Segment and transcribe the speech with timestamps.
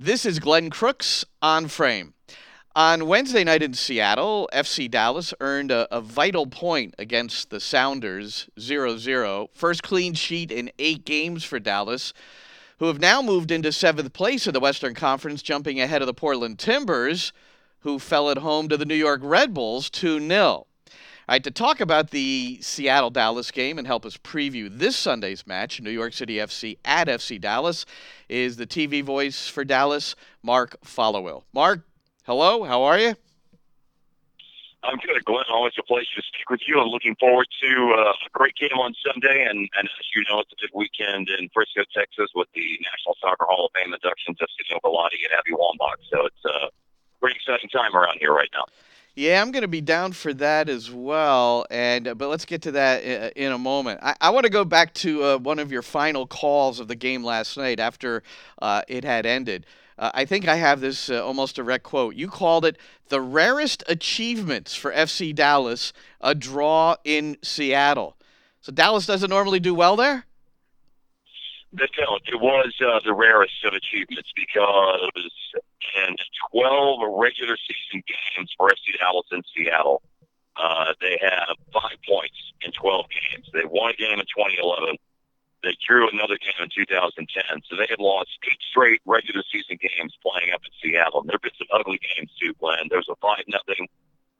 [0.00, 2.14] This is Glenn Crooks on frame.
[2.76, 8.48] On Wednesday night in Seattle, FC Dallas earned a, a vital point against the Sounders
[8.60, 9.50] 0 0.
[9.52, 12.12] First clean sheet in eight games for Dallas,
[12.78, 16.14] who have now moved into seventh place in the Western Conference, jumping ahead of the
[16.14, 17.32] Portland Timbers,
[17.80, 20.67] who fell at home to the New York Red Bulls 2 0.
[21.28, 25.46] All right, to talk about the Seattle Dallas game and help us preview this Sunday's
[25.46, 27.84] match, New York City FC at FC Dallas,
[28.30, 31.42] is the TV voice for Dallas, Mark Followill.
[31.52, 31.84] Mark,
[32.24, 33.14] hello, how are you?
[34.82, 35.44] I'm good, Glenn.
[35.52, 36.80] Always a pleasure to speak with you.
[36.80, 40.40] I'm looking forward to uh, a great game on Sunday, and, and as you know,
[40.40, 44.38] it's a big weekend in Frisco, Texas, with the National Soccer Hall of Fame inductions
[44.40, 46.00] of Sunil Gulati and Abby Wambach.
[46.08, 46.72] So it's a
[47.20, 48.64] pretty exciting time around here right now.
[49.18, 51.66] Yeah, I'm going to be down for that as well.
[51.72, 53.98] And uh, but let's get to that in, in a moment.
[54.00, 56.94] I, I want to go back to uh, one of your final calls of the
[56.94, 58.22] game last night after
[58.62, 59.66] uh, it had ended.
[59.98, 62.14] Uh, I think I have this uh, almost direct quote.
[62.14, 68.16] You called it the rarest achievements for FC Dallas, a draw in Seattle.
[68.60, 70.26] So Dallas doesn't normally do well there.
[71.72, 71.90] That
[72.26, 75.12] it was uh, the rarest of achievements because
[75.96, 76.16] in
[76.50, 80.02] 12 regular season games for FC Dallas in Seattle.
[80.56, 83.46] Uh, they have five points in 12 games.
[83.54, 84.96] They won a game in 2011.
[85.62, 87.62] They drew another game in 2010.
[87.66, 91.20] So they had lost eight straight regular season games playing up in Seattle.
[91.20, 92.90] And there have been some ugly games too, Glenn.
[92.90, 93.86] There was a five nothing.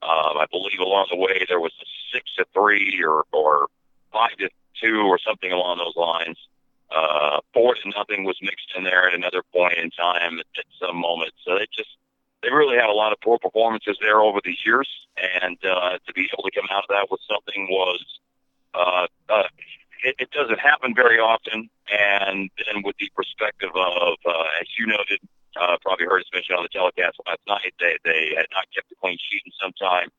[0.01, 3.67] Um, I believe along the way there was a six to three or or
[4.11, 4.49] five to
[4.81, 6.37] two or something along those lines.
[6.91, 10.97] Uh, four to nothing was mixed in there at another point in time at, some
[10.97, 11.31] moment.
[11.45, 11.89] So they just
[12.41, 14.89] they really had a lot of poor performances there over the years,
[15.43, 18.03] and uh, to be able to come out of that with something was
[18.73, 19.43] uh, uh,
[20.03, 21.69] it, it doesn't happen very often.
[21.89, 25.19] And then with the perspective of, uh, as you noted,
[25.59, 28.91] uh, probably heard us mention on the telecast last night, they they had not kept
[28.91, 30.09] a clean sheet in some time,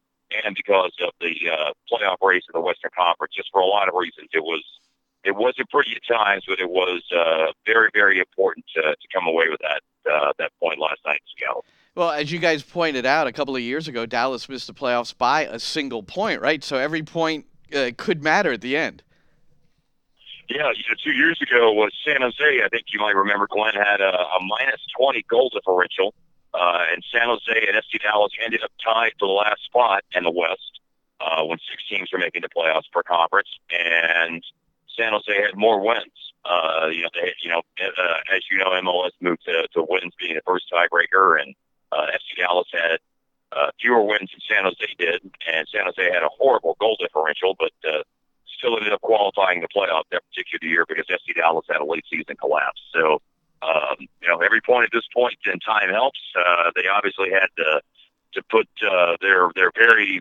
[0.45, 3.89] and because of the uh, playoff race of the Western Conference, just for a lot
[3.89, 4.63] of reasons, it was
[5.25, 9.27] it wasn't pretty at times, but it was uh, very, very important to, to come
[9.27, 11.64] away with that uh, that point last night in Seattle.
[11.95, 15.17] Well, as you guys pointed out a couple of years ago, Dallas missed the playoffs
[15.17, 16.63] by a single point, right?
[16.64, 19.03] So every point uh, could matter at the end.
[20.48, 22.42] Yeah, you know, two years ago was San Jose.
[22.42, 26.14] I think you might remember Glenn had a, a minus 20 goal differential,
[26.55, 30.25] uh, and San Jose and FC Dallas ended up tied for the last spot in
[30.25, 30.80] the West
[31.20, 33.48] uh, when six teams were making the playoffs per conference.
[33.70, 34.42] And
[35.00, 36.12] San Jose had more wins.
[36.44, 40.12] Uh, you know, they, you know, uh, as you know, MLS moved to, to wins
[40.20, 41.55] being the first tiebreaker, and
[41.92, 42.98] uh, FC Dallas had
[43.52, 47.56] uh, fewer wins than San Jose did, and San Jose had a horrible goal differential,
[47.58, 48.02] but uh,
[48.58, 52.05] still ended up qualifying the playoff that particular year because FC Dallas had a late
[52.11, 52.80] season collapse.
[52.92, 53.20] So,
[53.62, 56.20] um, you know, every point at this point in time helps.
[56.36, 57.80] Uh, they obviously had to
[58.34, 60.20] to put uh, their their very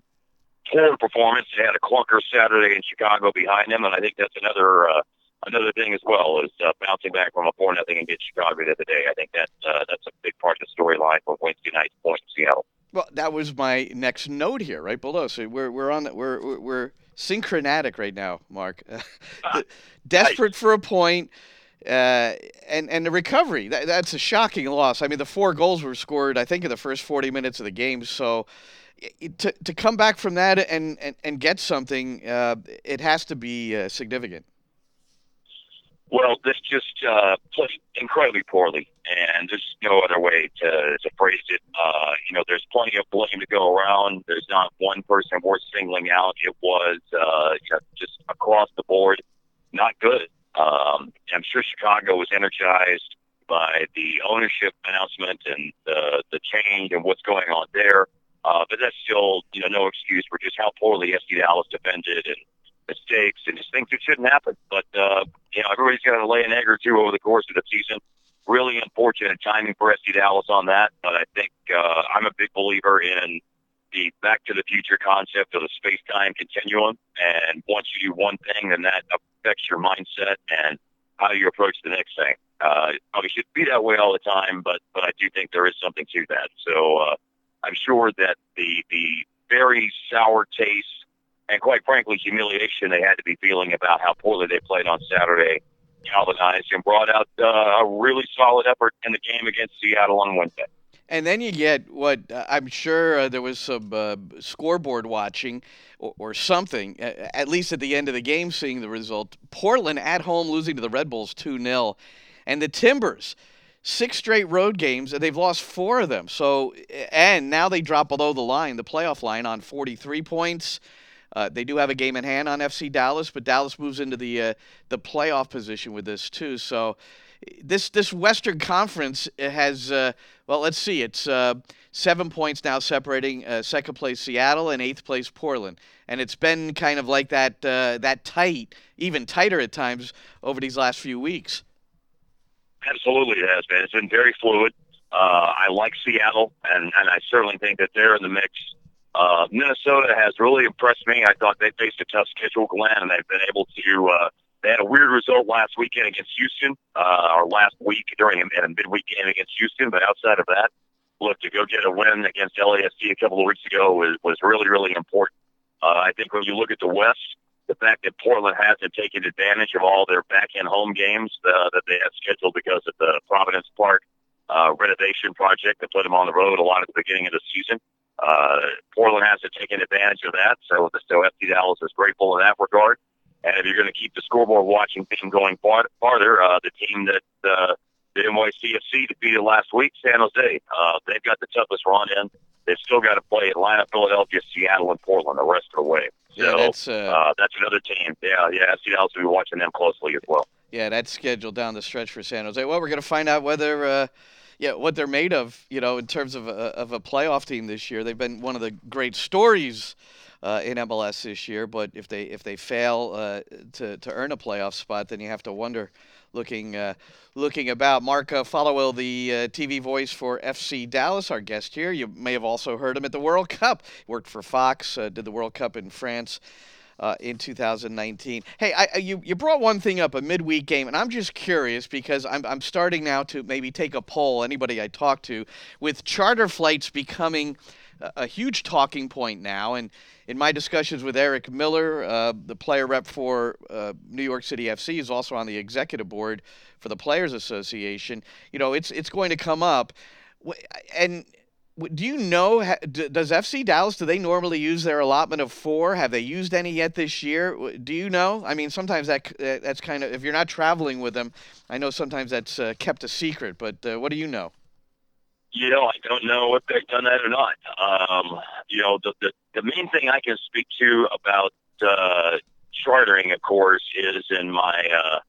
[0.71, 1.47] poor performance.
[1.55, 5.01] They had a clunker Saturday in Chicago behind them, and I think that's another uh,
[5.47, 8.71] another thing as well is uh, bouncing back from a four nothing against Chicago the
[8.71, 9.05] other day.
[9.09, 12.21] I think that uh, that's a big part of the storyline for Wednesday night's point
[12.21, 12.65] in Seattle.
[12.91, 15.27] Well, that was my next note here, right below.
[15.27, 18.83] So we're we're on we're we're synchronatic right now, Mark.
[20.07, 21.29] Desperate for a point.
[21.85, 22.35] Uh,
[22.67, 25.01] and and the recovery that, that's a shocking loss.
[25.01, 27.63] I mean, the four goals were scored, I think, in the first 40 minutes of
[27.63, 28.03] the game.
[28.03, 28.47] So
[29.37, 33.35] to to come back from that and and, and get something, uh, it has to
[33.35, 34.45] be uh, significant.
[36.11, 38.89] Well, this just uh, played incredibly poorly,
[39.37, 41.61] and there's no other way to, to phrase it.
[41.79, 44.23] Uh, you know, there's plenty of blame to go around.
[44.27, 46.33] There's not one person worth singling out.
[46.43, 49.21] It was uh, you know, just across the board,
[49.71, 50.27] not good.
[50.55, 53.15] Um, I'm sure Chicago was energized
[53.47, 58.07] by the ownership announcement and the the change and what's going on there.
[58.45, 62.25] Uh, but that's still, you know, no excuse for just how poorly FC Dallas defended
[62.25, 62.37] and
[62.87, 64.55] mistakes and just things that shouldn't happen.
[64.69, 67.45] But, uh, you know, everybody's got to lay an egg or two over the course
[67.49, 67.99] of the season.
[68.47, 70.91] Really unfortunate timing for FC Dallas on that.
[71.03, 73.41] But I think uh, I'm a big believer in
[73.91, 76.97] the back to the future concept of the space time continuum.
[77.19, 80.79] And once you do one thing, then that affects your mindset and
[81.17, 82.35] how you approach the next thing.
[82.61, 85.65] Uh, probably should be that way all the time, but but I do think there
[85.65, 86.49] is something to that.
[86.65, 87.15] So uh,
[87.63, 91.05] I'm sure that the the very sour taste
[91.49, 94.99] and quite frankly humiliation they had to be feeling about how poorly they played on
[95.09, 95.61] Saturday
[96.05, 100.35] galvanized and brought out uh, a really solid effort in the game against Seattle on
[100.35, 100.65] Wednesday.
[101.09, 105.63] And then you get what uh, I'm sure uh, there was some uh, scoreboard watching
[105.97, 109.35] or, or, something, at least at the end of the game, seeing the result.
[109.49, 111.97] Portland at home losing to the Red Bulls 2 0.
[112.45, 113.35] And the Timbers
[113.89, 116.27] six straight road games, and they've lost four of them.
[116.27, 116.73] So,
[117.11, 120.79] and now they drop below the line, the playoff line, on 43 points.
[121.35, 124.17] Uh, they do have a game in hand on FC Dallas, but Dallas moves into
[124.17, 124.53] the uh,
[124.89, 126.57] the playoff position with this too.
[126.57, 126.97] So,
[127.63, 130.13] this this Western Conference has uh,
[130.47, 131.55] well, let's see, it's uh,
[131.91, 136.73] seven points now separating uh, second place Seattle and eighth place Portland, and it's been
[136.73, 141.19] kind of like that uh, that tight, even tighter at times over these last few
[141.19, 141.63] weeks.
[142.87, 143.81] Absolutely, it has been.
[143.83, 144.73] It's been very fluid.
[145.11, 148.49] Uh, I like Seattle, and, and I certainly think that they're in the mix.
[149.15, 151.23] Uh, Minnesota has really impressed me.
[151.27, 154.07] I thought they faced a tough schedule, Glenn, and they've been able to.
[154.07, 154.29] Uh,
[154.61, 158.45] they had a weird result last weekend against Houston, uh, or last week during a,
[158.63, 159.89] a midweek game against Houston.
[159.89, 160.69] But outside of that,
[161.19, 164.37] look to go get a win against LAFC a couple of weeks ago was was
[164.43, 165.35] really really important.
[165.81, 167.35] Uh, I think when you look at the West,
[167.69, 171.69] the fact that Portland hasn't taken advantage of all their back end home games uh,
[171.71, 174.01] that they had scheduled because of the Providence Park
[174.49, 177.31] uh, renovation project that put them on the road a lot at the beginning of
[177.31, 177.77] the season.
[178.17, 182.57] Uh, Portland hasn't taken advantage of that, so so FC Dallas is grateful in that
[182.59, 182.97] regard.
[183.45, 186.71] And if you're going to keep the scoreboard watching team going far, farther, uh, the
[186.75, 187.75] team that uh,
[188.15, 192.29] the NYCFC defeated last week, San Jose, uh, they've got the toughest run in.
[192.65, 196.09] They've still got to play Atlanta, Philadelphia, Seattle, and Portland the rest of the way.
[196.35, 198.15] So Yeah, that's, uh, uh, that's another team.
[198.21, 200.47] Yeah, yeah, FC Dallas will be watching them closely as well.
[200.71, 202.63] Yeah, that's scheduled down the stretch for San Jose.
[202.63, 204.07] Well, we're going to find out whether, uh,
[204.59, 207.65] yeah, what they're made of, you know, in terms of a, of a playoff team
[207.65, 208.03] this year.
[208.03, 209.95] They've been one of the great stories
[210.43, 213.41] uh, in MLS this year, but if they if they fail uh,
[213.73, 215.91] to to earn a playoff spot, then you have to wonder.
[216.33, 216.93] Looking, uh,
[217.35, 218.03] looking about.
[218.03, 221.91] Mark uh, Followill, the uh, TV voice for FC Dallas, our guest here.
[221.91, 223.83] You may have also heard him at the World Cup.
[224.07, 226.39] Worked for Fox, uh, did the World Cup in France
[226.99, 228.43] uh, in 2019.
[228.57, 231.87] Hey, I, you you brought one thing up, a midweek game, and I'm just curious
[231.87, 234.43] because I'm I'm starting now to maybe take a poll.
[234.43, 235.45] Anybody I talk to,
[235.79, 237.57] with charter flights becoming
[238.01, 239.89] a, huge talking point now, and
[240.27, 244.65] in my discussions with Eric Miller, uh, the player rep for uh, New York City
[244.65, 246.41] FC, is also on the executive board
[246.79, 248.23] for the Players Association.
[248.51, 249.93] You know, it's it's going to come up,
[250.95, 251.25] and
[251.93, 255.95] do you know does FC Dallas do they normally use their allotment of four?
[255.95, 257.77] Have they used any yet this year?
[257.77, 258.43] Do you know?
[258.45, 261.31] I mean, sometimes that that's kind of if you're not traveling with them,
[261.69, 263.57] I know sometimes that's uh, kept a secret.
[263.57, 264.51] But uh, what do you know?
[265.51, 267.55] You know, I don't know if they've done that or not.
[267.79, 272.37] Um, you know, the, the the main thing I can speak to about uh,
[272.71, 275.19] chartering, of course, is in my uh,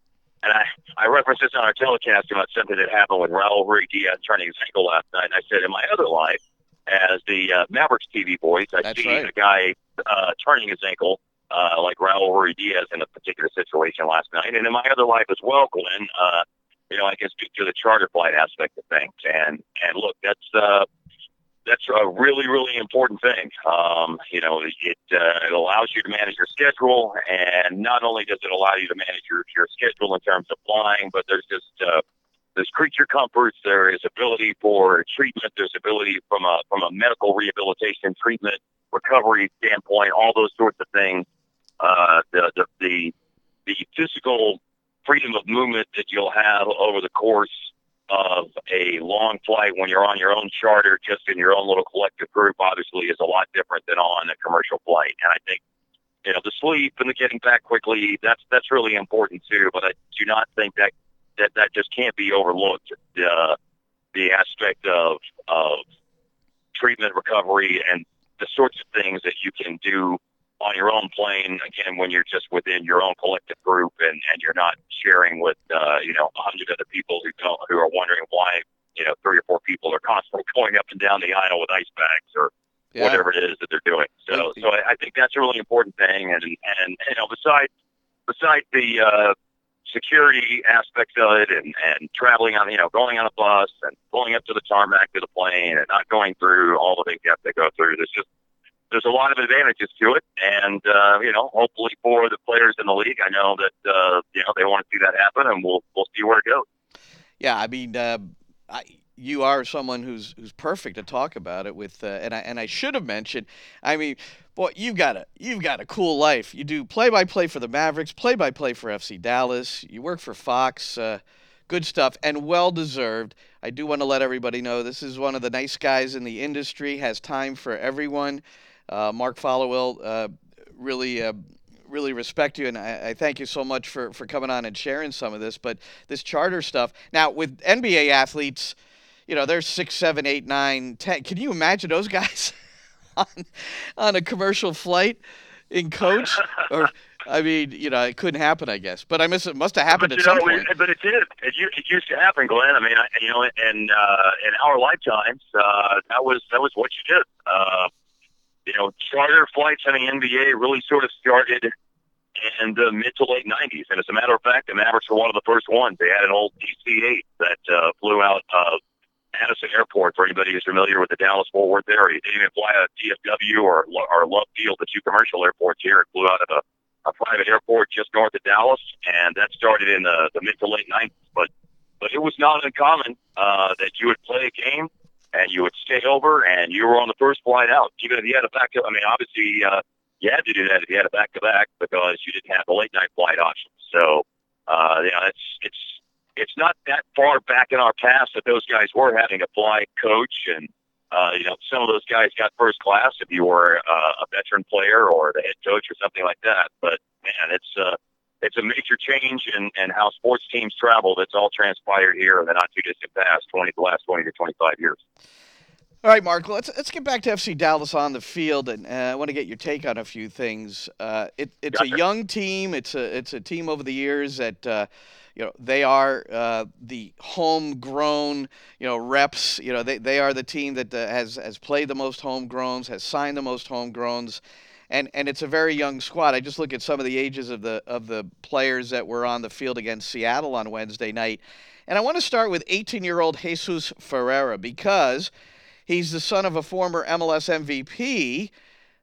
[0.42, 0.64] and I
[0.98, 4.46] I referenced this on our telecast about something that happened with Raul Ruiz Diaz turning
[4.46, 5.24] his ankle last night.
[5.24, 6.42] And I said in my other life,
[6.86, 9.28] as the uh, Mavericks TV voice, I That's see right.
[9.28, 9.74] a guy
[10.06, 11.20] uh, turning his ankle.
[11.52, 15.04] Uh, like Raul Ruiz Diaz in a particular situation last night, and in my other
[15.04, 16.06] life as well, Glenn.
[16.14, 16.44] Uh,
[16.90, 19.14] you know, I can speak to the charter flight aspect of things.
[19.24, 20.84] And and look, that's uh,
[21.66, 23.50] that's a really really important thing.
[23.64, 28.24] Um, you know, it uh, it allows you to manage your schedule, and not only
[28.24, 31.46] does it allow you to manage your your schedule in terms of flying, but there's
[31.50, 32.00] just uh,
[32.56, 33.58] there's creature comforts.
[33.64, 35.52] There is ability for treatment.
[35.56, 38.56] There's ability from a from a medical rehabilitation treatment
[38.92, 40.10] recovery standpoint.
[40.10, 41.26] All those sorts of things.
[41.78, 43.14] Uh, the the the,
[43.66, 44.60] the physical
[45.04, 47.72] freedom of movement that you'll have over the course
[48.10, 51.84] of a long flight when you're on your own charter, just in your own little
[51.84, 55.14] collective group, obviously is a lot different than on a commercial flight.
[55.22, 55.60] And I think,
[56.24, 59.70] you know, the sleep and the getting back quickly, that's that's really important too.
[59.72, 60.92] But I do not think that
[61.38, 62.92] that, that just can't be overlooked.
[63.14, 63.56] The
[64.14, 65.78] the aspect of of
[66.74, 68.04] treatment recovery and
[68.40, 70.18] the sorts of things that you can do
[70.60, 74.42] on your own plane again when you're just within your own collective group and, and
[74.42, 77.88] you're not sharing with uh, you know a hundred other people who don't who are
[77.92, 78.60] wondering why
[78.96, 81.70] you know three or four people are constantly going up and down the aisle with
[81.70, 82.50] ice bags or
[82.92, 83.04] Yeah.
[83.04, 84.06] whatever it is that they're doing.
[84.28, 87.72] So so I, I think that's a really important thing and and you know besides
[88.26, 89.34] besides the uh,
[89.92, 93.96] security aspects of it and, and traveling on you know going on a bus and
[94.12, 97.20] pulling up to the tarmac to the plane and not going through all the things
[97.24, 97.96] you have to go through.
[97.96, 98.28] There's just
[98.90, 102.74] there's a lot of advantages to it, and uh, you know, hopefully for the players
[102.78, 105.50] in the league, I know that uh, you know they want to see that happen,
[105.50, 106.64] and we'll we'll see where it goes.
[107.38, 108.18] Yeah, I mean, uh,
[108.68, 108.82] I,
[109.16, 112.58] you are someone who's who's perfect to talk about it with, uh, and I and
[112.58, 113.46] I should have mentioned.
[113.82, 114.16] I mean,
[114.54, 116.54] boy, you've got a you've got a cool life.
[116.54, 119.84] You do play by play for the Mavericks, play by play for FC Dallas.
[119.88, 120.98] You work for Fox.
[120.98, 121.20] Uh,
[121.68, 123.34] good stuff and well deserved.
[123.62, 126.24] I do want to let everybody know this is one of the nice guys in
[126.24, 126.98] the industry.
[126.98, 128.42] Has time for everyone.
[128.90, 130.28] Uh, Mark Followill, uh,
[130.76, 131.22] really.
[131.22, 131.32] Uh,
[131.88, 134.76] really respect you, and I, I, thank you so much for, for coming on and
[134.76, 135.58] sharing some of this.
[135.58, 138.76] But this charter stuff now with NBA athletes,
[139.26, 141.24] you know, they're six, seven, eight, nine, ten.
[141.24, 142.52] Can you imagine those guys
[143.16, 143.26] on
[143.96, 145.18] on a commercial flight
[145.68, 146.38] in coach?
[146.70, 146.90] or
[147.26, 149.04] I mean, you know, it couldn't happen, I guess.
[149.04, 150.66] But I miss it must have happened but, at some know, point.
[150.76, 151.14] But it did.
[151.42, 152.74] It, it used to happen, Glenn.
[152.74, 156.72] I mean, I, you know, in uh, in our lifetimes, uh, that was that was
[156.74, 157.24] what you did.
[157.46, 157.88] Uh,
[158.70, 161.66] you know, charter flights in the NBA really sort of started
[162.62, 163.90] in the mid to late 90s.
[163.90, 165.96] And as a matter of fact, the Mavericks were one of the first ones.
[165.98, 168.78] They had an old DC-8 that uh, flew out of
[169.34, 170.14] Addison Airport.
[170.14, 172.86] For anybody who's familiar with the Dallas Fort Worth area, they didn't even fly out
[172.86, 176.00] of DFW or or Love Field, the two commercial airports here.
[176.00, 179.88] It flew out of a, a private airport just north of Dallas, and that started
[179.88, 181.10] in the, the mid to late 90s.
[181.34, 181.50] But
[181.98, 184.88] but it was not uncommon uh, that you would play a game
[185.32, 187.92] and you would stay over, and you were on the first flight out.
[188.02, 189.82] Even if you had a back, I mean, obviously uh,
[190.20, 192.54] you had to do that if you had a back to back because you didn't
[192.54, 193.70] have the late night flight option.
[193.92, 194.22] So,
[194.68, 195.82] uh, you know, it's it's
[196.36, 199.84] it's not that far back in our past that those guys were having a fly
[200.00, 200.68] coach, and
[201.12, 204.26] uh, you know, some of those guys got first class if you were uh, a
[204.30, 206.70] veteran player or the head coach or something like that.
[206.80, 207.96] But man, it's uh,
[208.50, 212.46] it's a major change in, in how sports teams travel that's all transpired here in
[212.46, 214.98] the not too distant past, 20, the last 20 to 25 years.
[216.02, 216.48] All right, Mark.
[216.48, 219.34] Let's let's get back to FC Dallas on the field, and uh, I want to
[219.34, 220.88] get your take on a few things.
[220.98, 221.94] Uh, it, it's gotcha.
[221.94, 222.72] a young team.
[222.72, 224.86] It's a it's a team over the years that uh,
[225.34, 229.58] you know they are uh, the homegrown you know reps.
[229.58, 232.86] You know they, they are the team that uh, has has played the most homegrowns,
[232.86, 234.40] has signed the most homegrowns,
[234.90, 236.34] and and it's a very young squad.
[236.34, 239.24] I just look at some of the ages of the of the players that were
[239.24, 241.40] on the field against Seattle on Wednesday night,
[241.88, 245.30] and I want to start with 18 year old Jesus Ferreira because
[245.90, 248.50] He's the son of a former MLS MVP,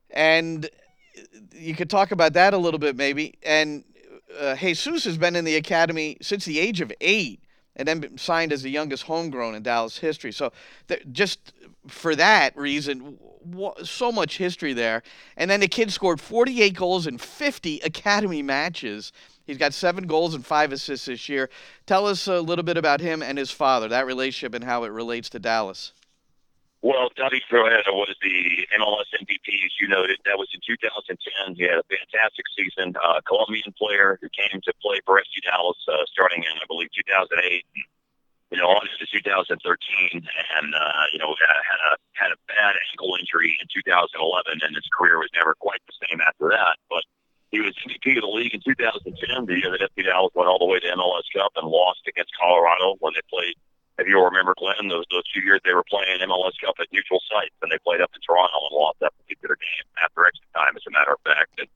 [0.10, 0.70] and
[1.54, 3.34] you could talk about that a little bit maybe.
[3.44, 3.84] And
[4.40, 7.42] uh, Jesus has been in the academy since the age of eight,
[7.78, 10.34] and then signed as the youngest homegrown in Dallas history.
[10.34, 10.52] So
[10.88, 11.54] th- just
[11.88, 13.18] for that reason,
[13.50, 15.04] w- so much history there.
[15.38, 19.14] And then the kid scored 48 goals in 50 academy matches.
[19.46, 21.50] He's got seven goals and five assists this year.
[21.86, 24.92] Tell us a little bit about him and his father, that relationship and how it
[24.92, 25.94] relates to Dallas.
[26.86, 30.22] Well, David Ferreira was the MLS MVP, as you noted.
[30.26, 31.58] That was in 2010.
[31.58, 32.94] He had a fantastic season.
[33.02, 36.94] Uh, Colombian player who came to play for FC Dallas uh, starting in, I believe,
[36.94, 37.66] 2008.
[38.54, 43.20] You know, on to 2013, and uh, you know had a had a bad ankle
[43.20, 46.80] injury in 2011, and his career was never quite the same after that.
[46.88, 47.04] But
[47.52, 49.12] he was MVP of the league in 2010,
[49.52, 52.32] the year that FC Dallas went all the way to MLS Cup and lost against
[52.40, 53.60] Colorado when they played
[53.98, 57.22] if you'll remember, Glenn, those those two years they were playing MLS Cup at neutral
[57.26, 60.78] sites, and they played up in Toronto and lost that particular game after extra time.
[60.78, 61.70] As a matter of fact, and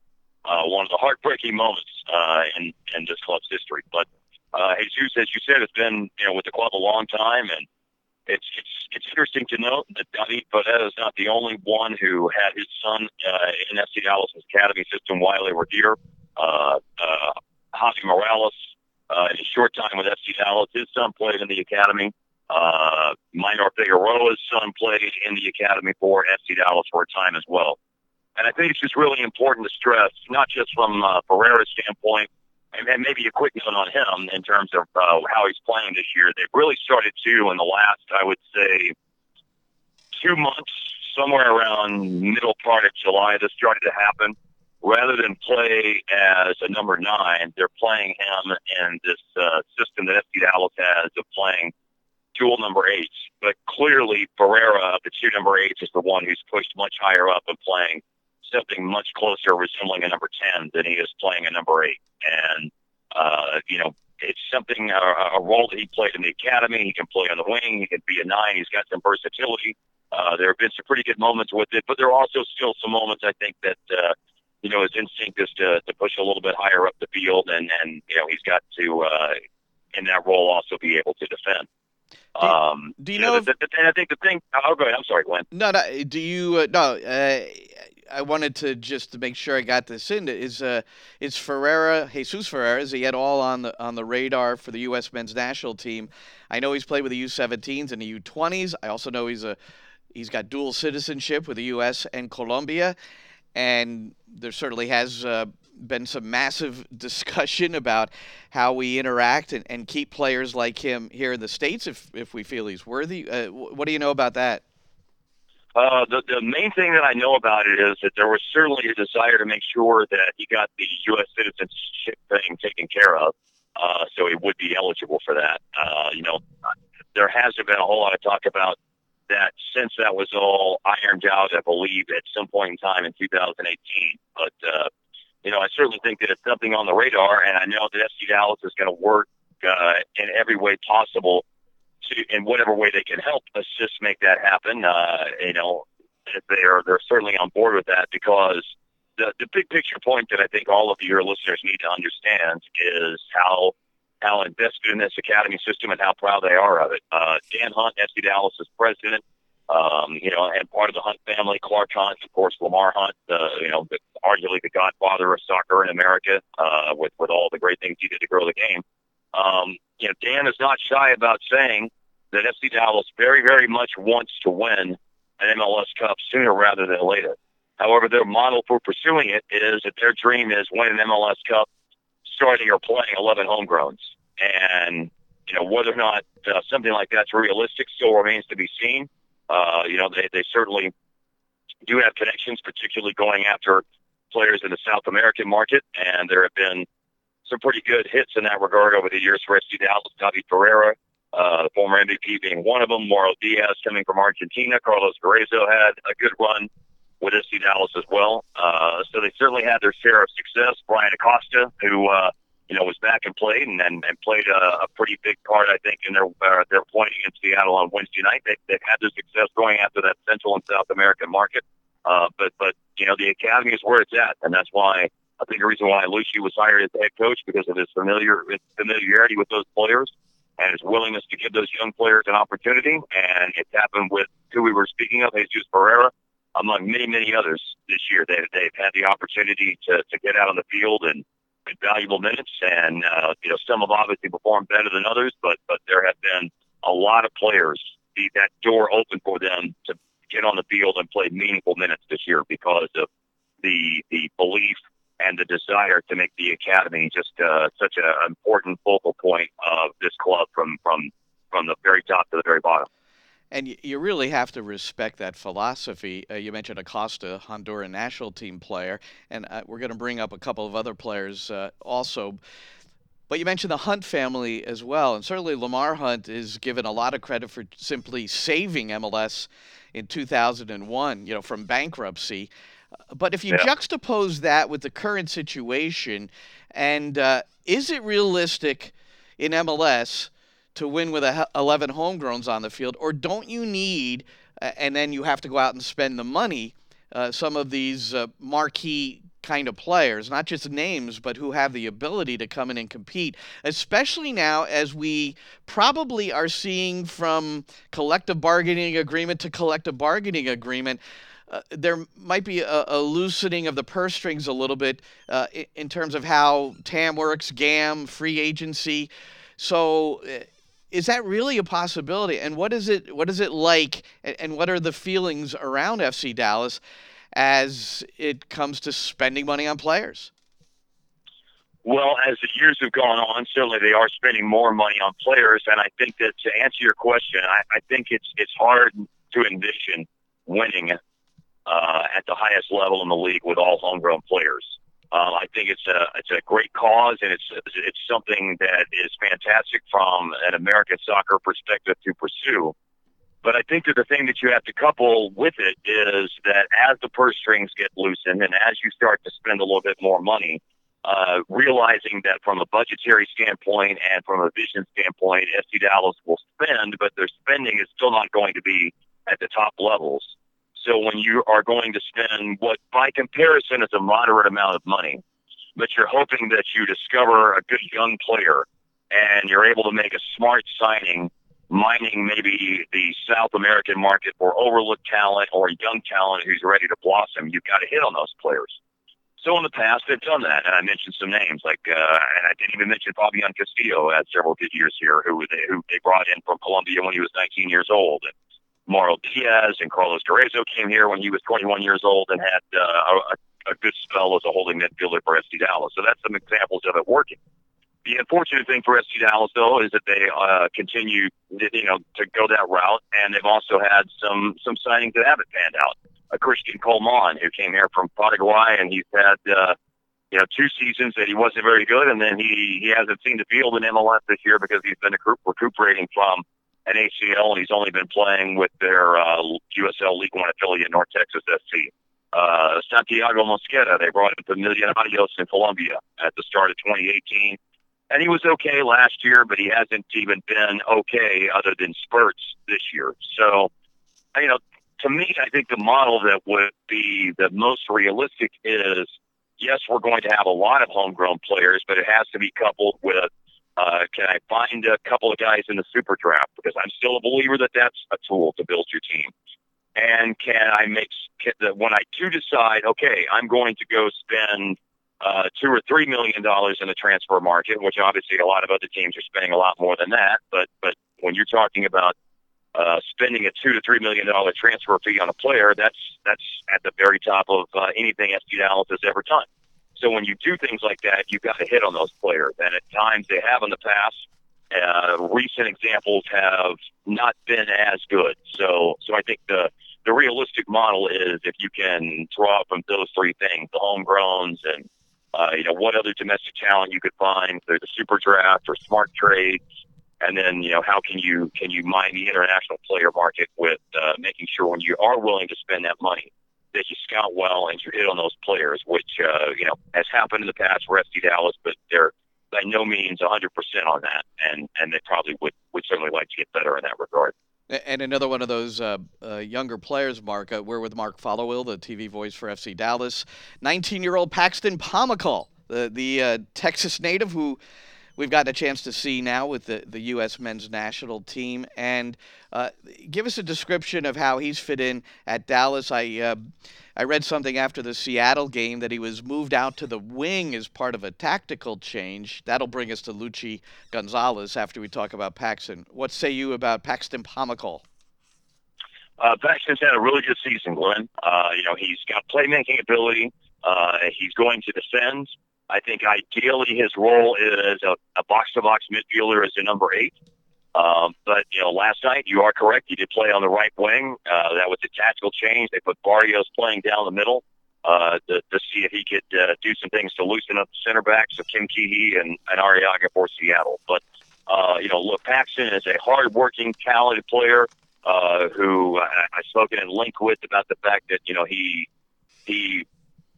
[0.44, 3.82] uh, one of the heartbreaking moments uh, in in this club's history.
[3.90, 4.06] But
[4.54, 7.50] uh, Jesus, as you said, has been you know with the club a long time,
[7.50, 7.66] and
[8.26, 12.30] it's it's it's interesting to note that David Ferreira is not the only one who
[12.30, 15.96] had his son uh, in FC Dallas' academy system while they were here.
[16.36, 17.32] Uh, uh,
[17.74, 18.54] Javi Morales
[19.10, 20.68] uh, in a short time with FC Dallas.
[20.72, 22.12] His son played in the academy.
[22.50, 27.44] Uh, Maynor Figueroa's son played in the academy for FC Dallas for a time as
[27.48, 27.78] well.
[28.36, 32.30] And I think it's just really important to stress, not just from uh, Ferreira's standpoint,
[32.72, 35.94] and, and maybe a quick note on him in terms of uh, how he's playing
[35.94, 36.32] this year.
[36.36, 38.92] They've really started to in the last, I would say,
[40.22, 40.72] two months,
[41.16, 44.34] somewhere around middle part of July, this started to happen
[44.82, 50.24] rather than play as a number nine, they're playing him in this uh, system that
[50.24, 51.72] FC Dallas has of playing
[52.38, 53.14] dual number eights.
[53.40, 57.42] But clearly, Ferreira, the two number eights, is the one who's pushed much higher up
[57.46, 58.02] and playing
[58.52, 62.00] something much closer resembling a number 10 than he is playing a number eight.
[62.26, 62.70] And,
[63.16, 66.84] uh, you know, it's something, a, a role that he played in the academy.
[66.84, 67.80] He can play on the wing.
[67.80, 68.56] He can be a nine.
[68.56, 69.76] He's got some versatility.
[70.12, 72.74] Uh, there have been some pretty good moments with it, but there are also still
[72.82, 74.12] some moments I think that, uh,
[74.62, 77.48] you know, his instinct is to, to push a little bit higher up the field,
[77.50, 79.34] and, and you know, he's got to, uh,
[79.94, 81.68] in that role, also be able to defend.
[82.40, 83.34] Do, um, do you, you know?
[83.34, 84.40] know the, the, and I think the thing.
[84.54, 84.94] Oh, go ahead.
[84.96, 85.44] I'm sorry, Glenn.
[85.50, 86.04] No, no.
[86.04, 86.58] Do you?
[86.58, 86.96] Uh, no.
[86.96, 87.46] Uh,
[88.10, 90.28] I wanted to just to make sure I got this in.
[90.28, 90.82] Is uh,
[91.20, 94.80] is Ferreira, Jesus Ferreira, is he yet all on the on the radar for the
[94.80, 95.12] U.S.
[95.12, 96.08] men's national team?
[96.50, 98.74] I know he's played with the U17s and the U20s.
[98.82, 99.56] I also know he's a
[100.14, 102.06] he's got dual citizenship with the U.S.
[102.12, 102.96] and Colombia
[103.54, 105.46] and there certainly has uh,
[105.86, 108.10] been some massive discussion about
[108.50, 112.34] how we interact and, and keep players like him here in the states if if
[112.34, 113.28] we feel he's worthy.
[113.28, 114.62] Uh, what do you know about that?
[115.74, 118.84] Uh, the the main thing that I know about it is that there was certainly
[118.90, 121.26] a desire to make sure that he got the U.S.
[121.36, 123.34] citizenship thing taken care of,
[123.76, 125.62] uh, so he would be eligible for that.
[125.72, 126.40] Uh, you know,
[127.14, 128.76] there hasn't been a whole lot of talk about
[129.32, 131.50] that since that was all ironed out.
[131.56, 133.74] I believe at some point in time in 2018,
[134.36, 134.88] but uh,
[135.42, 137.98] you know, I certainly think that it's something on the radar, and I know that
[137.98, 139.28] FC Dallas is going to work
[139.64, 141.44] uh, in every way possible
[142.10, 144.84] to, in whatever way they can help us just make that happen.
[144.84, 145.84] Uh, you know,
[146.48, 148.64] they're they're certainly on board with that because
[149.18, 152.62] the the big picture point that I think all of your listeners need to understand
[152.80, 153.72] is how
[154.22, 157.00] how invested in this academy system and how proud they are of it.
[157.10, 159.24] Uh, Dan Hunt, FC Dallas is president.
[159.68, 163.14] Um, you know, and part of the Hunt family, Clark Hunt, of course, Lamar Hunt,
[163.30, 167.48] uh, you know, the, arguably the godfather of soccer in America, uh, with with all
[167.50, 168.82] the great things he did to grow the game.
[169.32, 171.90] Um, you know, Dan is not shy about saying
[172.32, 174.96] that FC Dallas very, very much wants to win
[175.40, 177.36] an MLS Cup sooner rather than later.
[177.76, 181.68] However, their model for pursuing it is that their dream is win an MLS Cup
[182.34, 183.98] starting or playing 11 homegrowns.
[184.40, 185.10] And,
[185.46, 189.08] you know, whether or not uh, something like that's realistic still remains to be seen.
[189.48, 190.92] Uh, you know, they, they certainly
[191.86, 193.84] do have connections, particularly going after
[194.32, 195.84] players in the South American market.
[195.94, 196.86] And there have been
[197.46, 200.12] some pretty good hits in that regard over the years for FC Dallas.
[200.18, 200.94] David Ferreira,
[201.32, 203.08] uh, the former MVP being one of them.
[203.08, 204.80] Mauro Diaz coming from Argentina.
[204.80, 206.68] Carlos Gruezo had a good run
[207.22, 208.44] with FC Dallas as well.
[208.56, 210.74] Uh, so they certainly had their share of success.
[210.86, 212.30] Bryan Acosta, who uh,
[212.68, 215.68] you know was back and played and and, and played a, a pretty big part,
[215.70, 218.42] I think, in their uh, their point against Seattle on Wednesday night.
[218.44, 221.64] They, they've had their success going after that Central and South American market.
[222.04, 225.08] Uh, but but you know the academy is where it's at, and that's why
[225.40, 227.88] I think the reason why Luchi was hired as the head coach because of his
[227.94, 230.10] familiar his familiarity with those players
[230.58, 232.94] and his willingness to give those young players an opportunity.
[232.94, 236.10] And it's happened with who we were speaking of, Jesus Ferreira,
[236.56, 238.24] among many, many others this year.
[238.26, 241.24] They, they've had the opportunity to, to get out on the field and
[241.66, 242.50] get valuable minutes.
[242.60, 246.20] And, uh, you know, some have obviously performed better than others, but, but there have
[246.20, 246.50] been
[246.84, 247.80] a lot of players,
[248.16, 249.94] see that door open for them to
[250.30, 253.08] get on the field and play meaningful minutes this year because of
[253.62, 254.76] the, the belief
[255.24, 259.90] and the desire to make the academy just uh, such an important focal point of
[260.00, 261.10] this club from from
[261.50, 262.86] from the very top to the very bottom.
[263.52, 266.24] And you really have to respect that philosophy.
[266.30, 270.32] Uh, you mentioned Acosta, Honduran national team player, and uh, we're going to bring up
[270.32, 272.38] a couple of other players uh, also.
[273.28, 276.92] But you mentioned the Hunt family as well, and certainly Lamar Hunt is given a
[276.92, 279.48] lot of credit for simply saving MLS
[279.92, 282.48] in 2001, you know, from bankruptcy.
[283.14, 283.66] But if you yeah.
[283.66, 286.30] juxtapose that with the current situation,
[286.70, 288.92] and uh, is it realistic
[289.36, 290.30] in MLS
[290.74, 294.24] to win with 11 homegrowns on the field, or don't you need,
[294.60, 296.74] and then you have to go out and spend the money,
[297.12, 301.72] uh, some of these uh, marquee kind of players, not just names, but who have
[301.72, 305.34] the ability to come in and compete, especially now as we
[305.66, 311.00] probably are seeing from collective bargaining agreement to collective bargaining agreement
[311.50, 315.46] uh, there might be a, a, loosening of the purse strings a little bit uh,
[315.52, 319.10] in, in, terms of how TAM works, GAM, free agency.
[319.58, 320.44] So, uh,
[320.92, 322.38] is that really a possibility?
[322.38, 323.16] And what is it?
[323.16, 324.02] What is it like?
[324.22, 326.80] And, what are the feelings around FC Dallas
[327.32, 330.30] as it comes to spending money on players?
[331.84, 335.64] Well, as the years have gone on, certainly they are spending more money on players,
[335.66, 338.92] and I think that to answer your question, I, I think it's it's hard
[339.32, 340.06] to envision
[340.46, 344.64] winning uh, at the highest level in the league with all homegrown players.
[345.12, 349.10] Uh, I think it's a it's a great cause, and it's it's something that is
[349.20, 352.74] fantastic from an American soccer perspective to pursue.
[353.42, 356.66] But I think that the thing that you have to couple with it is that
[356.88, 359.98] as the purse strings get loosened and as you start to spend a little bit
[360.00, 360.62] more money,
[361.04, 366.38] uh, realizing that from a budgetary standpoint and from a vision standpoint, FC Dallas will
[366.54, 368.94] spend, but their spending is still not going to be
[369.28, 370.24] at the top levels.
[370.84, 374.82] So when you are going to spend what by comparison is a moderate amount of
[374.84, 375.22] money,
[375.76, 378.64] but you're hoping that you discover a good young player
[379.10, 381.30] and you're able to make a smart signing,
[381.68, 386.96] mining maybe the South American market for overlooked talent or young talent who's ready to
[387.02, 388.80] blossom, you've got to hit on those players.
[389.38, 392.44] So in the past, they've done that, and I mentioned some names like, uh, and
[392.46, 395.98] I didn't even mention Fabian Castillo had several good years here, who they who they
[396.04, 398.32] brought in from Colombia when he was 19 years old, and
[398.86, 402.62] Mauro Diaz and Carlos Gruezo came here when he was 21 years old and had
[402.74, 405.92] uh, a, a good spell as a holding midfielder for FC Dallas.
[405.96, 407.38] So that's some examples of it working.
[408.04, 412.26] the unfortunate thing for FC Dallas, though, is that they uh, continue, you know, to
[412.34, 415.96] go that route, and they've also had some some signings that haven't panned out.
[416.32, 419.74] A Christian Colman, who came here from Paraguay, and he's had, uh,
[420.30, 423.36] you know, two seasons that he wasn't very good, and then he he hasn't seen
[423.36, 425.14] the field in MLS this year because he's been
[425.46, 426.42] recuperating from
[426.86, 429.42] an ACL, and he's only been playing with their uh,
[429.78, 431.92] USL League One affiliate, North Texas SC.
[432.32, 437.58] Uh, Santiago Mosquera, they brought him to Millonarios in Colombia at the start of 2018
[438.12, 442.42] and he was okay last year, but he hasn't even been okay other than spurts
[442.68, 443.14] this year.
[443.38, 443.70] So,
[444.36, 444.58] you know,
[445.00, 449.08] to me, I think the model that would be the most realistic is
[449.58, 452.52] yes, we're going to have a lot of homegrown players, but it has to be
[452.54, 453.30] coupled with
[453.76, 456.50] uh, can I find a couple of guys in the super draft?
[456.56, 459.30] Because I'm still a believer that that's a tool to build your team.
[459.94, 461.08] And can I make
[461.40, 464.78] can, when I do decide, okay, I'm going to go spend
[465.20, 468.70] uh, two or three million dollars in the transfer market, which obviously a lot of
[468.70, 470.40] other teams are spending a lot more than that.
[470.50, 472.16] But but when you're talking about
[472.74, 476.44] uh, spending a two to three million dollar transfer fee on a player, that's that's
[476.74, 479.44] at the very top of uh, anything FC Dallas has ever done.
[480.02, 482.74] So when you do things like that, you've got to hit on those players, and
[482.74, 484.16] at times they have in the past.
[484.74, 488.34] Uh, recent examples have not been as good.
[488.56, 489.70] So so I think the
[490.04, 494.88] the realistic model is if you can draw from those three things, the homegrowns and
[495.34, 498.76] uh, you know, what other domestic talent you could find through the super draft or
[498.76, 499.64] smart trades.
[500.20, 503.80] And then, you know, how can you can you mine the international player market with
[504.00, 506.32] uh, making sure when you are willing to spend that money
[506.74, 510.06] that you scout well and you hit on those players, which uh, you know has
[510.10, 512.12] happened in the past for FC Dallas, but they're
[512.50, 513.48] by no means 100%
[513.86, 516.98] on that, and and they probably would would certainly like to get better in that
[516.98, 517.34] regard.
[517.86, 520.52] And another one of those uh, uh, younger players, Mark.
[520.52, 523.24] Uh, we're with Mark Followill, the TV voice for FC Dallas.
[523.64, 527.58] 19-year-old Paxton Pomykal, the the uh, Texas native who
[528.16, 530.38] we've gotten a chance to see now with the, the U.S.
[530.38, 531.66] men's national team.
[531.76, 532.16] And
[532.52, 532.70] uh,
[533.10, 535.90] give us a description of how he's fit in at Dallas.
[535.90, 536.36] I uh,
[536.94, 540.54] I read something after the Seattle game that he was moved out to the wing
[540.54, 542.42] as part of a tactical change.
[542.44, 545.86] That'll bring us to Luchi Gonzalez after we talk about Paxton.
[545.90, 547.80] What say you about Paxton Pomykal?
[549.18, 551.08] Uh, Paxton's had a really good season, Glenn.
[551.22, 553.32] Uh, you know, he's got playmaking ability.
[553.64, 555.28] Uh, he's going to defend.
[555.72, 560.14] I think ideally his role is a box to box midfielder as a number eight.
[560.74, 562.86] Um, but you know, last night you are correct.
[562.88, 564.16] He did play on the right wing.
[564.26, 565.70] Uh, that was a tactical change.
[565.70, 567.44] They put Barrios playing down the middle
[567.84, 570.78] uh, to, to see if he could uh, do some things to loosen up the
[570.86, 573.80] center backs of Kim Keehee and, and Arreaga for Seattle.
[573.86, 574.02] But
[574.46, 577.66] uh, you know, look, Paxton is a hard-working, talented player
[578.04, 581.88] uh, who I, I've spoken at length with about the fact that you know he
[582.46, 582.86] he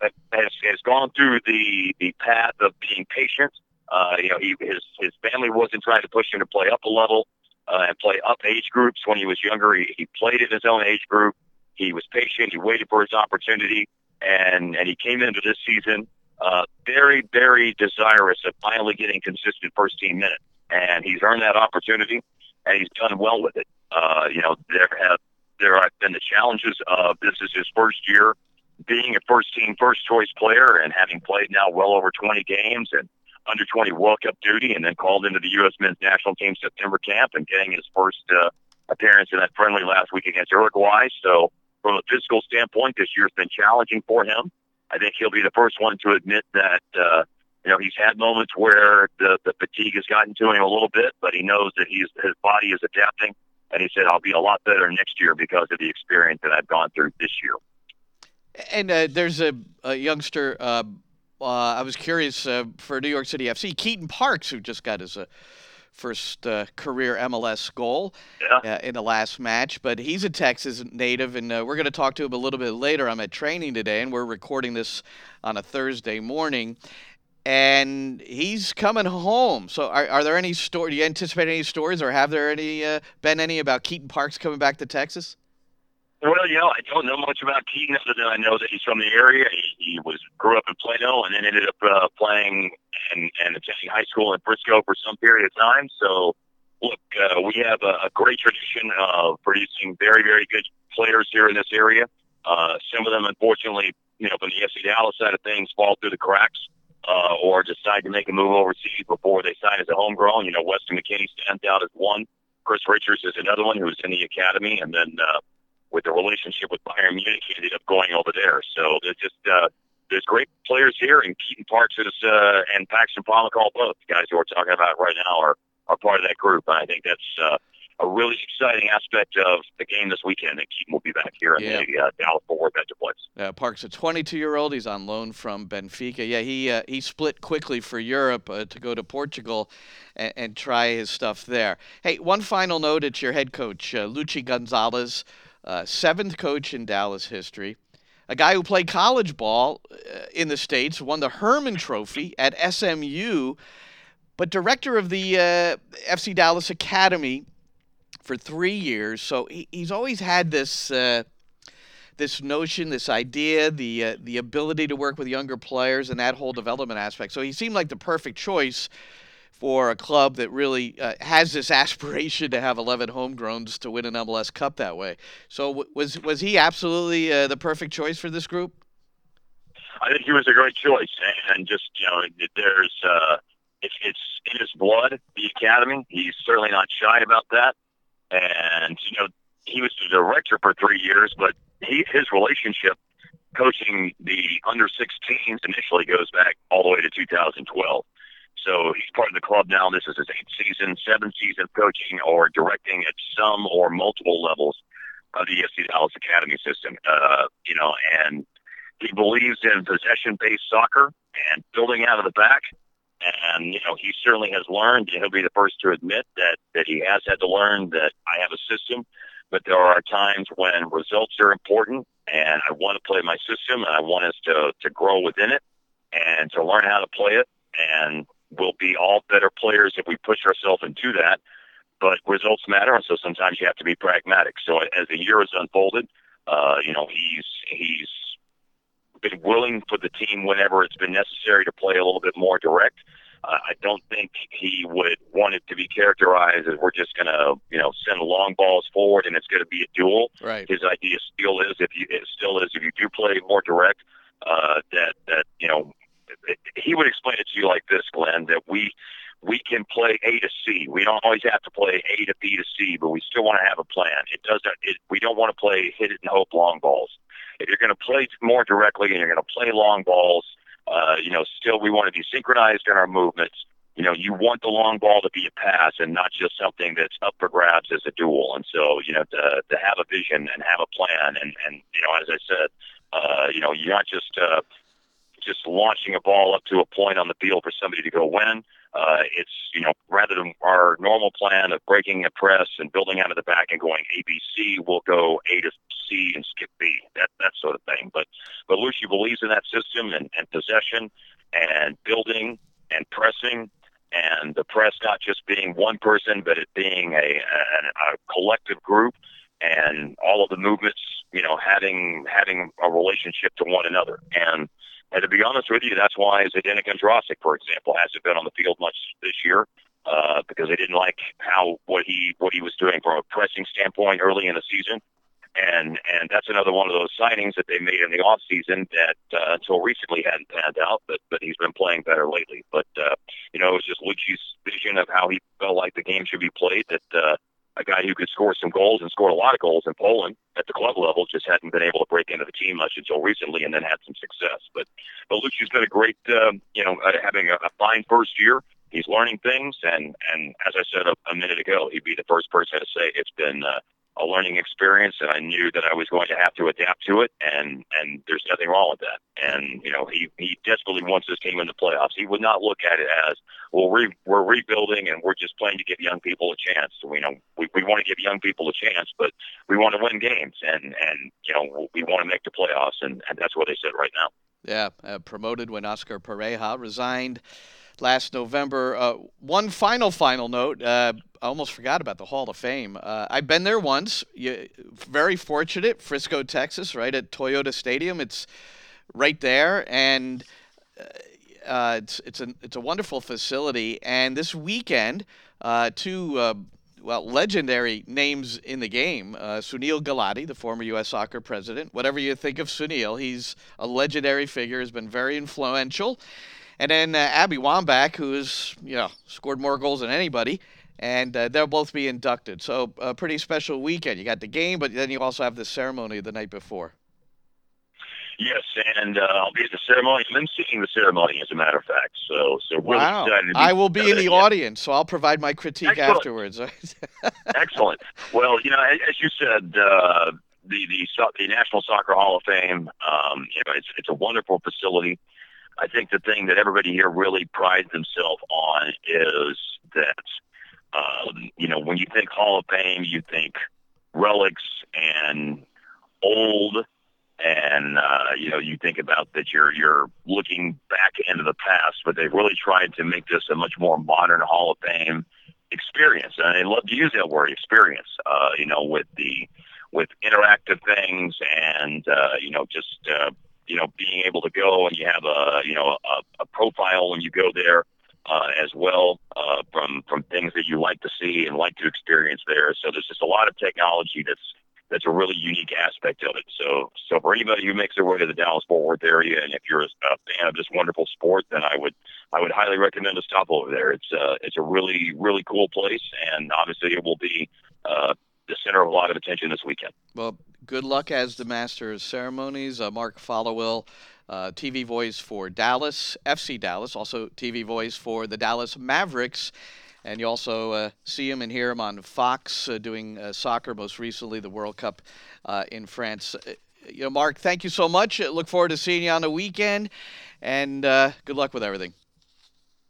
[0.02, 3.52] has, has gone through the the path of being patient
[3.90, 6.82] uh, you know, he his his family wasn't trying to push him to play up
[6.84, 7.26] a level
[7.68, 9.74] uh, and play up age groups when he was younger.
[9.74, 11.34] He, he played in his own age group.
[11.74, 12.50] He was patient.
[12.52, 13.88] He waited for his opportunity,
[14.22, 16.06] and and he came into this season
[16.40, 21.56] uh, very very desirous of finally getting consistent first team minutes, and he's earned that
[21.56, 22.20] opportunity,
[22.66, 23.66] and he's done well with it.
[23.92, 25.18] Uh, you know, there have
[25.60, 28.34] there have been the challenges of this is his first year
[28.86, 32.90] being a first team first choice player and having played now well over 20 games
[32.92, 33.08] and
[33.50, 35.72] under 20 World Cup duty and then called into the U.S.
[35.78, 38.50] men's national team September camp and getting his first uh,
[38.88, 41.08] appearance in that friendly last week against Uruguay.
[41.22, 44.50] So, from a physical standpoint, this year's been challenging for him.
[44.90, 46.82] I think he'll be the first one to admit that.
[46.94, 47.24] Uh,
[47.64, 50.90] you know, he's had moments where the, the fatigue has gotten to him a little
[50.92, 53.34] bit, but he knows that he's his body is adapting.
[53.70, 56.52] And he said, "I'll be a lot better next year because of the experience that
[56.52, 57.54] I've gone through this year."
[58.70, 60.84] And uh, there's a, a youngster, uh,
[61.40, 65.00] uh, I was curious uh, for New York City FC, Keaton Parks, who just got
[65.00, 65.26] his uh,
[65.92, 68.74] first uh, career MLS goal yeah.
[68.74, 71.90] Uh, in the last match, but he's a Texas native, and uh, we're going to
[71.90, 73.08] talk to him a little bit later.
[73.08, 75.02] I'm at training today, and we're recording this
[75.42, 76.76] on a Thursday morning.
[77.46, 79.68] And he's coming home.
[79.68, 80.92] So, are, are there any stories?
[80.92, 82.82] Do you anticipate any stories, or have there any
[83.20, 85.36] been any about Keaton Parks coming back to Texas?
[86.24, 88.80] Well, you know, I don't know much about Keaton other than I know that he's
[88.80, 89.44] from the area.
[89.52, 92.72] He, he was grew up in Plano and then ended up uh, playing
[93.12, 95.92] and, and attending high school in Frisco for some period of time.
[96.00, 96.32] So,
[96.80, 100.64] look, uh, we have a, a great tradition of producing very, very good
[100.96, 102.08] players here in this area.
[102.46, 106.00] Uh, some of them, unfortunately, you know, from the FC Dallas side of things, fall
[106.00, 106.72] through the cracks
[107.04, 110.46] uh, or decide to make a move overseas before they sign as a homegrown.
[110.46, 112.24] You know, Weston McKennie stands out as one.
[112.64, 115.40] Chris Richards is another one who's in the academy, and then uh,
[115.94, 118.60] with the relationship with Bayern Munich, he ended up going over there.
[118.74, 119.68] So there's just uh,
[120.10, 124.36] there's great players here, and Keaton Parks is uh, and Paxton Pomykal, both guys who
[124.36, 126.64] we're talking about right now, are are part of that group.
[126.66, 127.56] And I think that's uh,
[128.00, 130.58] a really exciting aspect of the game this weekend.
[130.58, 133.46] And Keaton will be back here in the uh, Dallas Fort Worth Metroplex.
[133.48, 134.72] Uh, Park's a 22-year-old.
[134.72, 136.28] He's on loan from Benfica.
[136.28, 139.70] Yeah, he uh, he split quickly for Europe uh, to go to Portugal
[140.16, 141.78] and, and try his stuff there.
[142.02, 145.24] Hey, one final note: it's your head coach, uh, Luchi Gonzalez,
[145.64, 147.76] uh, seventh coach in Dallas history,
[148.28, 149.96] a guy who played college ball uh,
[150.34, 153.54] in the states, won the Hermann Trophy at SMU,
[154.36, 155.76] but director of the uh,
[156.08, 157.44] FC Dallas Academy
[158.22, 159.20] for three years.
[159.20, 160.90] So he, he's always had this.
[160.90, 161.24] Uh,
[162.16, 166.36] this notion, this idea, the uh, the ability to work with younger players, and that
[166.36, 167.32] whole development aspect.
[167.32, 168.88] So he seemed like the perfect choice
[169.58, 174.04] for a club that really uh, has this aspiration to have 11 homegrowns to win
[174.04, 175.16] an MLS Cup that way.
[175.48, 178.72] So w- was was he absolutely uh, the perfect choice for this group?
[180.02, 181.14] I think he was a great choice,
[181.54, 183.36] and just you know, there's uh,
[183.80, 184.20] it's it's
[184.52, 186.04] in his blood, the academy.
[186.08, 187.74] He's certainly not shy about that,
[188.30, 189.28] and you know,
[189.64, 192.98] he was the director for three years, but he his relationship
[193.56, 198.04] coaching the under 16s initially goes back all the way to 2012.
[198.64, 199.90] So he's part of the club now.
[199.90, 204.82] This is his eighth season, seventh season coaching or directing at some or multiple levels
[205.34, 206.96] of the FC Dallas Academy system.
[207.04, 207.92] Uh, you know,
[208.24, 208.46] and
[209.00, 211.12] he believes in possession-based soccer
[211.52, 212.62] and building out of the back.
[213.20, 215.10] And you know, he certainly has learned.
[215.12, 218.12] And he'll be the first to admit that that he has had to learn that
[218.26, 219.04] I have a system,
[219.50, 223.84] but there are times when results are important, and I want to play my system,
[223.84, 225.62] and I want us to to grow within it
[226.12, 227.48] and to learn how to play it.
[227.78, 231.40] And we'll be all better players if we push ourselves into that.
[232.00, 234.56] But results matter, and so sometimes you have to be pragmatic.
[234.64, 236.08] So as the year has unfolded,
[236.46, 238.08] uh, you know, he's he's
[239.22, 242.58] been willing for the team whenever it's been necessary to play a little bit more
[242.58, 242.98] direct.
[243.42, 247.26] Uh, I don't think he would want it to be characterized as we're just going
[247.26, 250.30] to, you know, send long balls forward and it's going to be a duel.
[250.42, 250.66] Right.
[250.68, 254.00] His idea still is if you it still is if you do play more direct,
[254.46, 255.92] uh, that that you know,
[256.76, 258.92] he would explain it to you like this, Glenn, that we
[259.42, 260.86] we can play A to C.
[260.88, 263.60] We don't always have to play A to B to C, but we still want
[263.62, 264.24] to have a plan.
[264.32, 264.76] It doesn't.
[264.82, 267.10] It, we don't want to play hit it and hope long balls.
[267.60, 270.44] If you're going to play more directly and you're going to play long balls,
[270.86, 273.64] uh, you know, still we want to be synchronized in our movements.
[273.96, 276.94] You know, you want the long ball to be a pass and not just something
[276.96, 278.52] that's up for grabs as a duel.
[278.56, 281.82] And so, you know, to to have a vision and have a plan, and and
[281.94, 282.68] you know, as I said,
[283.12, 284.62] uh, you know, you're not just uh,
[285.44, 288.26] just launching a ball up to a point on the field for somebody to go
[288.26, 288.64] win.
[288.94, 293.20] Uh, it's you know rather than our normal plan of breaking a press and building
[293.20, 295.70] out of the back and going A B C, we'll go A to
[296.08, 297.00] C and skip B.
[297.16, 298.10] That that sort of thing.
[298.12, 298.26] But
[298.68, 301.10] but Luchi believes in that system and, and possession
[301.52, 302.58] and building
[302.90, 303.70] and pressing
[304.12, 308.80] and the press not just being one person, but it being a, a, a collective
[308.82, 309.14] group
[309.60, 311.00] and all of the movements,
[311.32, 314.20] you know, having having a relationship to one another.
[314.32, 314.68] And
[315.14, 318.44] and to be honest with you, that's why Zdenek Ondrasek, for example, hasn't been on
[318.44, 319.66] the field much this year
[320.06, 323.64] uh, because they didn't like how what he what he was doing from a pressing
[323.72, 325.00] standpoint early in the season.
[325.54, 328.88] And and that's another one of those signings that they made in the off season
[328.90, 332.64] that uh, until recently hadn't panned out, but but he's been playing better lately.
[332.72, 333.14] But uh,
[333.52, 336.40] you know, it was just Luchi's vision of how he felt like the game should
[336.40, 336.86] be played.
[336.88, 337.36] That uh,
[337.76, 340.36] a guy who could score some goals and scored a lot of goals in Poland
[340.56, 343.20] at the club level just hadn't been able to break into the team much until
[343.20, 344.60] recently, and then had some success.
[344.74, 344.86] But
[345.28, 348.62] but Luchi's been a great, um, you know, uh, having a, a fine first year.
[348.90, 352.24] He's learning things, and and as I said a, a minute ago, he'd be the
[352.28, 353.64] first person to say it's been.
[353.64, 353.80] Uh,
[354.18, 357.20] a learning experience and I knew that I was going to have to adapt to
[357.20, 359.20] it and and there's nothing wrong with that.
[359.42, 362.14] And you know, he he desperately wants this team in the playoffs.
[362.16, 363.36] He would not look at it as,
[363.72, 366.92] well, we we're rebuilding and we're just playing to give young people a chance.
[367.04, 369.32] We you know, we we want to give young people a chance, but
[369.68, 373.02] we want to win games and and you know, we want to make the playoffs
[373.02, 374.28] and, and that's what they said right now.
[374.66, 377.40] Yeah, uh, promoted when Oscar Pareja resigned
[378.00, 378.96] last November.
[378.96, 380.82] Uh, one final, final note.
[380.82, 382.98] Uh, I almost forgot about the Hall of Fame.
[383.00, 384.24] Uh, I've been there once.
[384.34, 384.68] You,
[385.08, 388.20] very fortunate, Frisco, Texas, right at Toyota Stadium.
[388.20, 388.46] It's
[389.12, 390.42] right there, and
[391.66, 394.02] uh, it's it's a it's a wonderful facility.
[394.02, 395.24] And this weekend,
[395.60, 396.54] uh, two uh,
[397.02, 401.08] well legendary names in the game: uh, Sunil Gulati, the former U.S.
[401.08, 401.92] Soccer president.
[401.92, 404.80] Whatever you think of Sunil, he's a legendary figure.
[404.80, 406.18] Has been very influential.
[406.78, 410.60] And then uh, Abby Wambach, who has you know scored more goals than anybody,
[410.98, 412.62] and uh, they'll both be inducted.
[412.62, 414.18] So a pretty special weekend.
[414.18, 416.94] You got the game, but then you also have the ceremony the night before.
[418.38, 418.62] Yes,
[418.96, 420.24] and uh, I'll be at the ceremony.
[420.34, 422.16] I'm seeing the ceremony, as a matter of fact.
[422.28, 423.24] So, so really wow.
[423.24, 423.46] excited.
[423.48, 426.16] To be I will be in the audience, so I'll provide my critique Excellent.
[426.16, 426.60] afterwards.
[427.54, 428.00] Excellent.
[428.32, 430.32] Well, you know, as as you said, uh,
[430.66, 431.08] the the
[431.38, 435.18] the National Soccer Hall of Fame, um, you know, it's it's a wonderful facility.
[435.78, 439.58] I think the thing that everybody here really prides themselves on is
[439.94, 440.24] that,
[440.92, 443.54] um, you know, when you think Hall of Fame, you think
[444.12, 444.62] relics
[444.94, 445.64] and
[446.22, 446.78] old,
[447.44, 451.96] and uh, you know, you think about that you're you're looking back into the past,
[452.04, 455.26] but they've really tried to make this a much more modern Hall of Fame
[455.72, 458.08] experience, and I love to use that word experience.
[458.24, 459.48] Uh, you know, with the
[459.94, 463.30] with interactive things and uh, you know just uh,
[463.66, 467.10] you know being able to go and you have a you know a, a profile
[467.10, 467.84] when you go there
[468.26, 471.86] uh, as well uh, from from things that you like to see and like to
[471.86, 472.74] experience there.
[472.74, 474.54] So there's just a lot of technology that's
[474.90, 476.44] that's a really unique aspect of it.
[476.58, 479.52] So so for anybody who makes their way to the Dallas Fort Worth area and
[479.54, 479.88] if you're a
[480.38, 481.94] fan of this wonderful sport, then I would
[482.32, 483.92] I would highly recommend a stop over there.
[483.92, 487.48] It's uh, it's a really really cool place and obviously it will be.
[487.84, 488.14] Uh,
[488.48, 489.92] the center of a lot of attention this weekend.
[490.14, 492.80] Well, good luck as the master of ceremonies.
[492.80, 493.86] Uh, Mark Followill,
[494.28, 499.52] uh, TV voice for Dallas, FC Dallas, also TV voice for the Dallas Mavericks.
[500.04, 503.74] And you also uh, see him and hear him on Fox uh, doing uh, soccer,
[503.74, 505.00] most recently the World Cup
[505.46, 506.36] uh, in France.
[506.86, 508.20] You know, Mark, thank you so much.
[508.20, 509.88] Look forward to seeing you on the weekend,
[510.42, 511.94] and good luck with everything.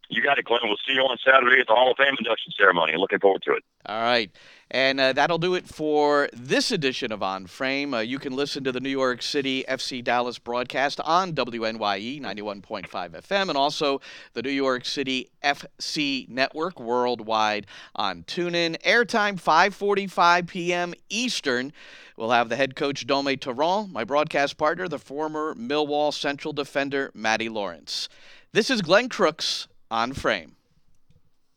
[0.09, 0.61] You got it, Glenn.
[0.63, 2.93] We'll see you on Saturday at the Hall of Fame induction ceremony.
[2.97, 3.63] Looking forward to it.
[3.87, 4.31] All right.
[4.71, 7.93] And uh, that'll do it for this edition of On Frame.
[7.93, 12.87] Uh, you can listen to the New York City FC Dallas broadcast on WNYE 91.5
[12.89, 14.01] FM and also
[14.33, 18.81] the New York City FC Network worldwide on TuneIn.
[18.81, 20.93] Airtime 5:45 p.m.
[21.09, 21.71] Eastern.
[22.17, 27.11] We'll have the head coach Dome Torrent, my broadcast partner, the former Millwall Central defender
[27.13, 28.09] Matty Lawrence.
[28.51, 30.57] This is Glenn Crooks on Frame.